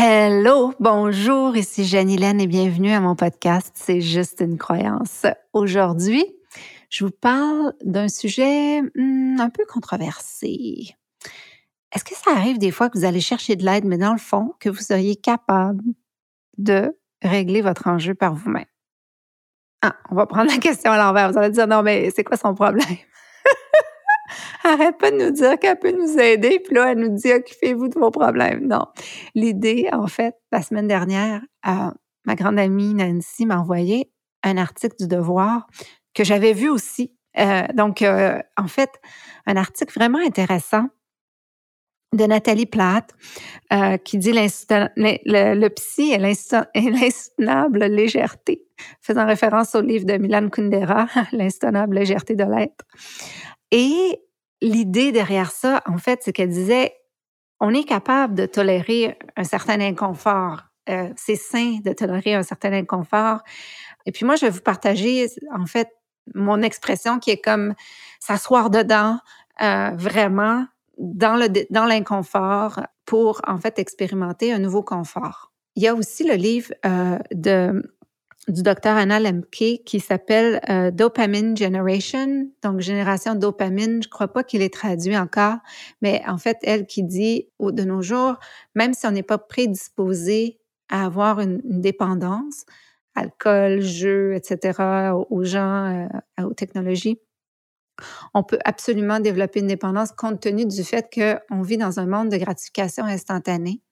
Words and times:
Hello, 0.00 0.72
bonjour, 0.78 1.56
ici 1.56 1.84
Janilène 1.84 2.40
et 2.40 2.46
bienvenue 2.46 2.92
à 2.92 3.00
mon 3.00 3.16
podcast 3.16 3.72
C'est 3.74 4.00
juste 4.00 4.38
une 4.38 4.56
croyance. 4.56 5.26
Aujourd'hui, 5.52 6.24
je 6.88 7.04
vous 7.04 7.10
parle 7.10 7.72
d'un 7.82 8.06
sujet 8.06 8.80
hmm, 8.94 9.40
un 9.40 9.50
peu 9.50 9.64
controversé. 9.66 10.94
Est-ce 11.92 12.04
que 12.04 12.14
ça 12.14 12.30
arrive 12.30 12.58
des 12.58 12.70
fois 12.70 12.88
que 12.88 12.96
vous 12.96 13.04
allez 13.04 13.20
chercher 13.20 13.56
de 13.56 13.64
l'aide, 13.64 13.86
mais 13.86 13.98
dans 13.98 14.12
le 14.12 14.20
fond, 14.20 14.54
que 14.60 14.68
vous 14.68 14.78
seriez 14.78 15.16
capable 15.16 15.82
de 16.58 16.96
régler 17.20 17.60
votre 17.60 17.88
enjeu 17.88 18.14
par 18.14 18.36
vous-même? 18.36 18.66
Ah, 19.82 19.96
on 20.12 20.14
va 20.14 20.26
prendre 20.26 20.52
la 20.52 20.58
question 20.58 20.92
à 20.92 20.96
l'envers. 20.96 21.32
Vous 21.32 21.38
allez 21.38 21.50
dire, 21.50 21.66
non, 21.66 21.82
mais 21.82 22.12
c'est 22.14 22.22
quoi 22.22 22.36
son 22.36 22.54
problème? 22.54 22.86
Arrête 24.64 24.98
pas 24.98 25.10
de 25.10 25.16
nous 25.16 25.30
dire 25.30 25.58
qu'elle 25.58 25.78
peut 25.78 25.92
nous 25.92 26.18
aider, 26.18 26.60
puis 26.64 26.74
là, 26.74 26.92
elle 26.92 26.98
nous 26.98 27.14
dit, 27.14 27.32
occupez-vous 27.32 27.88
de 27.88 27.98
vos 27.98 28.10
problèmes. 28.10 28.66
Non. 28.66 28.86
L'idée, 29.34 29.88
en 29.92 30.06
fait, 30.06 30.34
la 30.52 30.62
semaine 30.62 30.88
dernière, 30.88 31.42
euh, 31.66 31.90
ma 32.24 32.34
grande 32.34 32.58
amie 32.58 32.94
Nancy 32.94 33.46
m'a 33.46 33.58
envoyé 33.58 34.10
un 34.42 34.56
article 34.56 34.96
du 34.98 35.08
Devoir 35.08 35.66
que 36.14 36.24
j'avais 36.24 36.52
vu 36.52 36.68
aussi. 36.68 37.12
Euh, 37.38 37.62
donc, 37.74 38.02
euh, 38.02 38.40
en 38.56 38.66
fait, 38.66 38.90
un 39.46 39.56
article 39.56 39.94
vraiment 39.94 40.18
intéressant 40.18 40.86
de 42.14 42.24
Nathalie 42.24 42.66
Platt 42.66 43.14
qui 44.02 44.16
dit 44.16 44.32
le, 44.32 45.54
le, 45.54 45.68
psy 45.68 46.10
et 46.10 46.18
l'insoutenable 46.18 47.84
légèreté, 47.84 48.64
faisant 49.02 49.26
référence 49.26 49.74
au 49.74 49.82
livre 49.82 50.06
de 50.06 50.16
Milan 50.16 50.48
Kundera, 50.48 51.06
L'insoutenable 51.32 51.96
légèreté 51.96 52.34
de 52.34 52.44
l'être. 52.44 52.86
Et 53.70 54.18
l'idée 54.60 55.12
derrière 55.12 55.50
ça, 55.50 55.82
en 55.86 55.98
fait, 55.98 56.20
c'est 56.22 56.32
qu'elle 56.32 56.50
disait, 56.50 56.94
on 57.60 57.74
est 57.74 57.84
capable 57.84 58.34
de 58.34 58.46
tolérer 58.46 59.18
un 59.36 59.44
certain 59.44 59.80
inconfort. 59.80 60.62
Euh, 60.88 61.10
c'est 61.16 61.36
sain 61.36 61.78
de 61.84 61.92
tolérer 61.92 62.34
un 62.34 62.42
certain 62.42 62.72
inconfort. 62.72 63.40
Et 64.06 64.12
puis 64.12 64.24
moi, 64.24 64.36
je 64.36 64.46
vais 64.46 64.50
vous 64.50 64.60
partager, 64.60 65.26
en 65.54 65.66
fait, 65.66 65.88
mon 66.34 66.62
expression 66.62 67.18
qui 67.18 67.30
est 67.30 67.40
comme 67.42 67.74
s'asseoir 68.20 68.70
dedans, 68.70 69.18
euh, 69.62 69.90
vraiment 69.94 70.66
dans 70.98 71.36
le 71.36 71.48
dans 71.70 71.86
l'inconfort 71.86 72.80
pour 73.04 73.40
en 73.46 73.58
fait 73.58 73.78
expérimenter 73.78 74.52
un 74.52 74.58
nouveau 74.58 74.82
confort. 74.82 75.52
Il 75.76 75.82
y 75.82 75.88
a 75.88 75.94
aussi 75.94 76.24
le 76.24 76.34
livre 76.34 76.72
euh, 76.84 77.18
de 77.32 77.82
du 78.48 78.62
docteur 78.62 78.96
Anna 78.96 79.20
Lemke 79.20 79.82
qui 79.84 80.00
s'appelle 80.00 80.60
euh, 80.68 80.90
Dopamine 80.90 81.56
Generation, 81.56 82.50
donc 82.62 82.80
génération 82.80 83.34
dopamine. 83.34 84.02
Je 84.02 84.08
crois 84.08 84.28
pas 84.28 84.42
qu'il 84.42 84.62
est 84.62 84.72
traduit 84.72 85.16
encore, 85.16 85.58
mais 86.00 86.22
en 86.26 86.38
fait, 86.38 86.58
elle 86.62 86.86
qui 86.86 87.02
dit 87.02 87.48
de 87.60 87.84
nos 87.84 88.02
jours, 88.02 88.36
même 88.74 88.94
si 88.94 89.06
on 89.06 89.10
n'est 89.10 89.22
pas 89.22 89.38
prédisposé 89.38 90.58
à 90.88 91.04
avoir 91.04 91.40
une, 91.40 91.60
dépendance, 91.64 92.64
alcool, 93.14 93.80
jeux, 93.80 94.34
etc., 94.34 95.12
aux 95.28 95.44
gens, 95.44 96.08
euh, 96.38 96.44
aux 96.44 96.54
technologies, 96.54 97.20
on 98.32 98.42
peut 98.42 98.58
absolument 98.64 99.20
développer 99.20 99.60
une 99.60 99.66
dépendance 99.66 100.12
compte 100.12 100.40
tenu 100.40 100.64
du 100.64 100.84
fait 100.84 101.08
qu'on 101.12 101.62
vit 101.62 101.76
dans 101.76 102.00
un 102.00 102.06
monde 102.06 102.30
de 102.30 102.36
gratification 102.36 103.04
instantanée, 103.04 103.82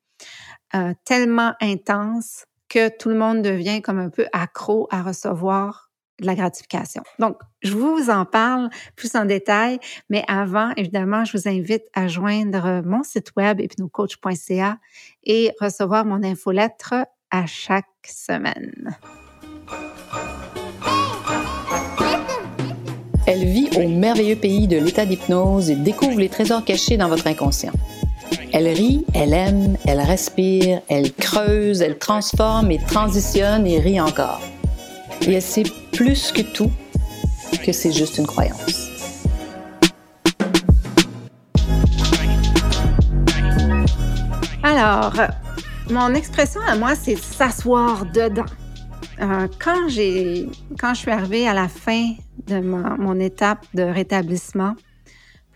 euh, 0.74 0.94
tellement 1.04 1.54
intense 1.60 2.46
que 2.69 2.89
tout 2.89 3.09
le 3.09 3.17
monde 3.17 3.42
devient 3.42 3.83
comme 3.83 3.98
un 3.98 4.11
peu 4.11 4.27
accro 4.33 4.89
à 4.91 5.03
recevoir 5.03 5.91
de 6.20 6.27
la 6.27 6.34
gratification. 6.34 7.03
Donc, 7.19 7.36
je 7.62 7.75
vous 7.75 8.09
en 8.09 8.25
parle 8.25 8.70
plus 8.97 9.14
en 9.17 9.25
détail, 9.27 9.78
mais 10.09 10.25
avant, 10.28 10.72
évidemment, 10.77 11.25
je 11.25 11.37
vous 11.37 11.48
invite 11.48 11.84
à 11.94 12.09
joindre 12.09 12.83
mon 12.84 13.03
site 13.03 13.33
web 13.37 13.61
hypnocoach.ca 13.61 14.78
et 15.25 15.53
recevoir 15.61 16.05
mon 16.06 16.22
infolettre 16.22 16.94
à 17.31 17.47
chaque 17.47 17.84
semaine. 18.06 18.97
Elle 23.26 23.44
vit 23.44 23.69
au 23.76 23.88
merveilleux 23.88 24.37
pays 24.37 24.69
de 24.69 24.78
l'état 24.78 25.05
d'hypnose 25.05 25.69
et 25.69 25.75
découvre 25.75 26.19
les 26.21 26.28
trésors 26.28 26.65
cachés 26.65 26.97
dans 26.97 27.09
votre 27.09 27.26
inconscient. 27.26 27.72
Elle 28.53 28.69
rit, 28.69 29.04
elle 29.14 29.32
aime, 29.32 29.76
elle 29.87 30.00
respire, 30.00 30.81
elle 30.88 31.12
creuse, 31.12 31.82
elle 31.82 31.98
transforme 31.98 32.70
et 32.70 32.78
transitionne 32.78 33.66
et 33.66 33.78
rit 33.78 34.00
encore. 34.00 34.41
Et 35.26 35.34
elle 35.34 35.42
sait 35.42 35.64
plus 35.92 36.32
que 36.32 36.42
tout 36.42 36.70
que 37.64 37.72
c'est 37.72 37.92
juste 37.92 38.19
une 38.19 38.26
croyance. 38.26 38.91
Alors, 44.62 45.14
mon 45.91 46.14
expression 46.14 46.60
à 46.66 46.76
moi, 46.76 46.94
c'est 46.94 47.16
s'asseoir 47.16 48.06
dedans. 48.06 48.44
Euh, 49.20 49.48
quand 49.58 49.88
quand 50.78 50.94
je 50.94 50.98
suis 50.98 51.10
arrivée 51.10 51.48
à 51.48 51.54
la 51.54 51.69
fin 51.69 52.14
de 52.47 52.60
mon 52.60 53.19
étape 53.19 53.64
de 53.75 53.82
rétablissement, 53.82 54.75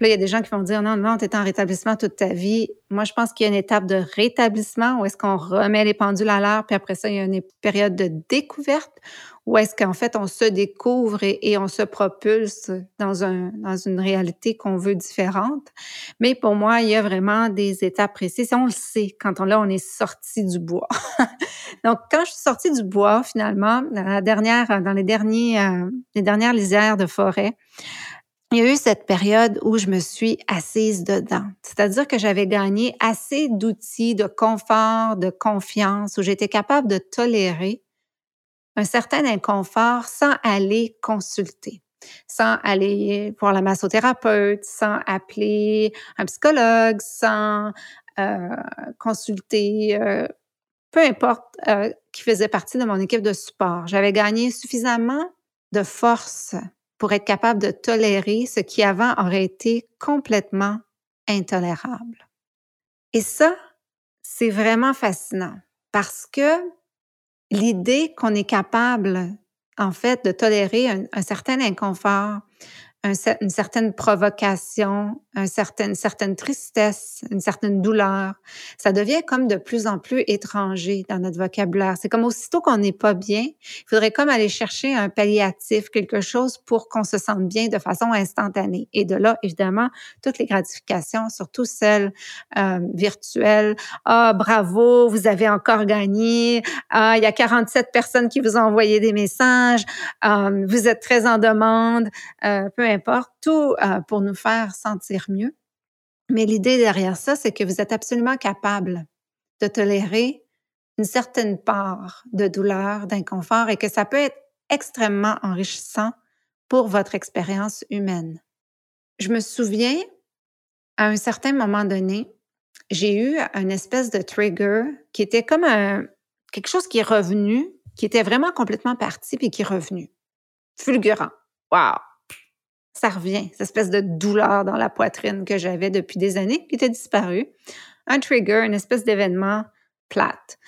là, 0.00 0.08
il 0.08 0.10
y 0.10 0.14
a 0.14 0.16
des 0.16 0.26
gens 0.26 0.40
qui 0.40 0.50
vont 0.50 0.62
dire 0.62 0.82
non, 0.82 0.96
non, 0.96 1.16
tu 1.16 1.24
es 1.24 1.36
en 1.36 1.44
rétablissement 1.44 1.96
toute 1.96 2.16
ta 2.16 2.32
vie. 2.32 2.68
Moi, 2.90 3.04
je 3.04 3.12
pense 3.12 3.32
qu'il 3.32 3.44
y 3.44 3.48
a 3.48 3.52
une 3.52 3.58
étape 3.58 3.86
de 3.86 4.02
rétablissement 4.14 5.00
où 5.00 5.04
est-ce 5.04 5.16
qu'on 5.16 5.36
remet 5.36 5.84
les 5.84 5.94
pendules 5.94 6.28
à 6.28 6.40
l'heure, 6.40 6.66
puis 6.66 6.74
après 6.74 6.94
ça, 6.94 7.08
il 7.08 7.16
y 7.16 7.18
a 7.18 7.24
une 7.24 7.42
période 7.60 7.94
de 7.94 8.10
découverte 8.28 9.00
où 9.46 9.56
est-ce 9.56 9.74
qu'en 9.74 9.92
fait, 9.92 10.16
on 10.16 10.26
se 10.26 10.44
découvre 10.44 11.18
et, 11.22 11.58
on 11.58 11.66
se 11.66 11.82
propulse 11.82 12.70
dans, 12.98 13.24
un, 13.24 13.50
dans 13.56 13.76
une 13.76 13.98
réalité 13.98 14.56
qu'on 14.56 14.76
veut 14.76 14.94
différente. 14.94 15.68
Mais 16.20 16.34
pour 16.34 16.54
moi, 16.54 16.82
il 16.82 16.90
y 16.90 16.94
a 16.94 17.02
vraiment 17.02 17.48
des 17.48 17.82
étapes 17.82 18.14
précises. 18.14 18.52
On 18.52 18.66
le 18.66 18.70
sait 18.70 19.16
quand 19.18 19.40
on, 19.40 19.50
on 19.50 19.68
est 19.68 19.84
sorti 19.84 20.44
du 20.44 20.58
bois. 20.58 20.88
Donc, 21.84 21.98
quand 22.10 22.20
je 22.24 22.30
suis 22.30 22.42
sortie 22.42 22.70
du 22.70 22.84
bois, 22.84 23.22
finalement, 23.24 23.82
dans, 23.90 24.04
la 24.04 24.20
dernière, 24.20 24.82
dans 24.82 24.92
les, 24.92 25.04
derniers, 25.04 25.58
euh, 25.58 25.90
les 26.14 26.22
dernières 26.22 26.52
lisières 26.52 26.96
de 26.96 27.06
forêt, 27.06 27.56
il 28.52 28.58
y 28.58 28.62
a 28.62 28.72
eu 28.72 28.76
cette 28.76 29.06
période 29.06 29.60
où 29.62 29.78
je 29.78 29.86
me 29.86 30.00
suis 30.00 30.38
assise 30.48 31.04
dedans. 31.04 31.44
C'est-à-dire 31.62 32.08
que 32.08 32.18
j'avais 32.18 32.48
gagné 32.48 32.96
assez 32.98 33.48
d'outils 33.48 34.16
de 34.16 34.26
confort, 34.26 35.16
de 35.16 35.30
confiance, 35.30 36.18
où 36.18 36.22
j'étais 36.22 36.48
capable 36.48 36.88
de 36.88 36.98
tolérer 36.98 37.82
un 38.76 38.84
certain 38.84 39.24
inconfort 39.24 40.06
sans 40.06 40.34
aller 40.42 40.96
consulter, 41.00 41.80
sans 42.26 42.56
aller 42.64 43.36
voir 43.38 43.52
la 43.52 43.62
massothérapeute, 43.62 44.64
sans 44.64 44.98
appeler 45.06 45.92
un 46.18 46.24
psychologue, 46.24 47.00
sans 47.00 47.72
euh, 48.18 48.48
consulter, 48.98 49.96
euh, 50.00 50.26
peu 50.90 51.00
importe 51.00 51.54
euh, 51.68 51.92
qui 52.10 52.22
faisait 52.22 52.48
partie 52.48 52.78
de 52.78 52.84
mon 52.84 52.98
équipe 52.98 53.22
de 53.22 53.32
support. 53.32 53.86
J'avais 53.86 54.12
gagné 54.12 54.50
suffisamment 54.50 55.30
de 55.70 55.84
force 55.84 56.56
pour 57.00 57.12
être 57.14 57.24
capable 57.24 57.60
de 57.60 57.70
tolérer 57.70 58.44
ce 58.46 58.60
qui 58.60 58.82
avant 58.82 59.14
aurait 59.14 59.42
été 59.42 59.88
complètement 59.98 60.78
intolérable. 61.26 62.28
Et 63.14 63.22
ça, 63.22 63.56
c'est 64.22 64.50
vraiment 64.50 64.92
fascinant 64.92 65.56
parce 65.92 66.26
que 66.30 66.60
l'idée 67.50 68.14
qu'on 68.16 68.34
est 68.34 68.44
capable, 68.44 69.30
en 69.78 69.92
fait, 69.92 70.24
de 70.26 70.30
tolérer 70.30 70.88
un, 70.90 71.22
certain 71.22 71.60
inconfort, 71.62 72.40
une 73.02 73.48
certaine 73.48 73.94
provocation, 73.94 75.20
une 75.34 75.46
certaine 75.94 76.36
tristesse, 76.36 77.22
une 77.30 77.40
certaine 77.40 77.80
douleur. 77.80 78.34
Ça 78.76 78.92
devient 78.92 79.22
comme 79.26 79.48
de 79.48 79.56
plus 79.56 79.86
en 79.86 79.98
plus 79.98 80.22
étranger 80.26 81.04
dans 81.08 81.18
notre 81.18 81.38
vocabulaire. 81.38 81.94
C'est 81.98 82.10
comme 82.10 82.24
aussitôt 82.24 82.60
qu'on 82.60 82.76
n'est 82.76 82.92
pas 82.92 83.14
bien, 83.14 83.44
il 83.44 83.84
faudrait 83.88 84.10
comme 84.10 84.28
aller 84.28 84.50
chercher 84.50 84.94
un 84.94 85.08
palliatif, 85.08 85.88
quelque 85.88 86.20
chose 86.20 86.58
pour 86.58 86.90
qu'on 86.90 87.04
se 87.04 87.16
sente 87.16 87.48
bien 87.48 87.68
de 87.68 87.78
façon 87.78 88.12
instantanée. 88.12 88.88
Et 88.92 89.06
de 89.06 89.14
là, 89.14 89.38
évidemment, 89.42 89.88
toutes 90.22 90.38
les 90.38 90.46
gratifications, 90.46 91.30
surtout 91.30 91.64
celles 91.64 92.12
euh, 92.58 92.80
virtuelles. 92.92 93.76
Ah, 94.04 94.34
bravo, 94.34 95.08
vous 95.08 95.26
avez 95.26 95.48
encore 95.48 95.86
gagné. 95.86 96.62
Ah, 96.90 97.14
il 97.16 97.22
y 97.22 97.26
a 97.26 97.32
47 97.32 97.88
personnes 97.92 98.28
qui 98.28 98.40
vous 98.40 98.58
ont 98.58 98.62
envoyé 98.62 99.00
des 99.00 99.14
messages. 99.14 99.84
Euh, 100.24 100.66
vous 100.68 100.86
êtes 100.86 101.00
très 101.00 101.26
en 101.26 101.38
demande. 101.38 102.10
Euh, 102.44 102.68
peu 102.76 102.89
importe, 102.90 103.30
tout 103.40 103.74
euh, 103.82 104.00
pour 104.02 104.20
nous 104.20 104.34
faire 104.34 104.74
sentir 104.74 105.24
mieux. 105.28 105.56
Mais 106.30 106.46
l'idée 106.46 106.78
derrière 106.78 107.16
ça, 107.16 107.36
c'est 107.36 107.52
que 107.52 107.64
vous 107.64 107.80
êtes 107.80 107.92
absolument 107.92 108.36
capable 108.36 109.06
de 109.60 109.66
tolérer 109.66 110.44
une 110.98 111.04
certaine 111.04 111.58
part 111.58 112.24
de 112.32 112.46
douleur, 112.46 113.06
d'inconfort 113.06 113.68
et 113.68 113.76
que 113.76 113.88
ça 113.88 114.04
peut 114.04 114.18
être 114.18 114.36
extrêmement 114.68 115.36
enrichissant 115.42 116.12
pour 116.68 116.88
votre 116.88 117.14
expérience 117.14 117.84
humaine. 117.90 118.40
Je 119.18 119.28
me 119.30 119.40
souviens, 119.40 119.98
à 120.96 121.06
un 121.06 121.16
certain 121.16 121.52
moment 121.52 121.84
donné, 121.84 122.30
j'ai 122.90 123.16
eu 123.16 123.38
une 123.54 123.70
espèce 123.70 124.10
de 124.10 124.22
trigger 124.22 124.82
qui 125.12 125.22
était 125.22 125.42
comme 125.42 125.64
quelque 126.52 126.68
chose 126.68 126.86
qui 126.86 126.98
est 126.98 127.02
revenu, 127.02 127.68
qui 127.96 128.06
était 128.06 128.22
vraiment 128.22 128.52
complètement 128.52 128.96
parti 128.96 129.36
puis 129.36 129.50
qui 129.50 129.62
est 129.62 129.66
revenu. 129.66 130.10
Fulgurant. 130.76 131.30
Wow! 131.72 132.09
Ça 132.92 133.08
revient, 133.08 133.48
cette 133.52 133.62
espèce 133.62 133.90
de 133.90 134.00
douleur 134.00 134.64
dans 134.64 134.76
la 134.76 134.90
poitrine 134.90 135.44
que 135.44 135.58
j'avais 135.58 135.90
depuis 135.90 136.18
des 136.18 136.36
années 136.36 136.66
qui 136.66 136.74
était 136.74 136.88
disparue. 136.88 137.46
Un 138.06 138.18
trigger, 138.18 138.62
une 138.64 138.74
espèce 138.74 139.04
d'événement 139.04 139.64
plate. 140.08 140.58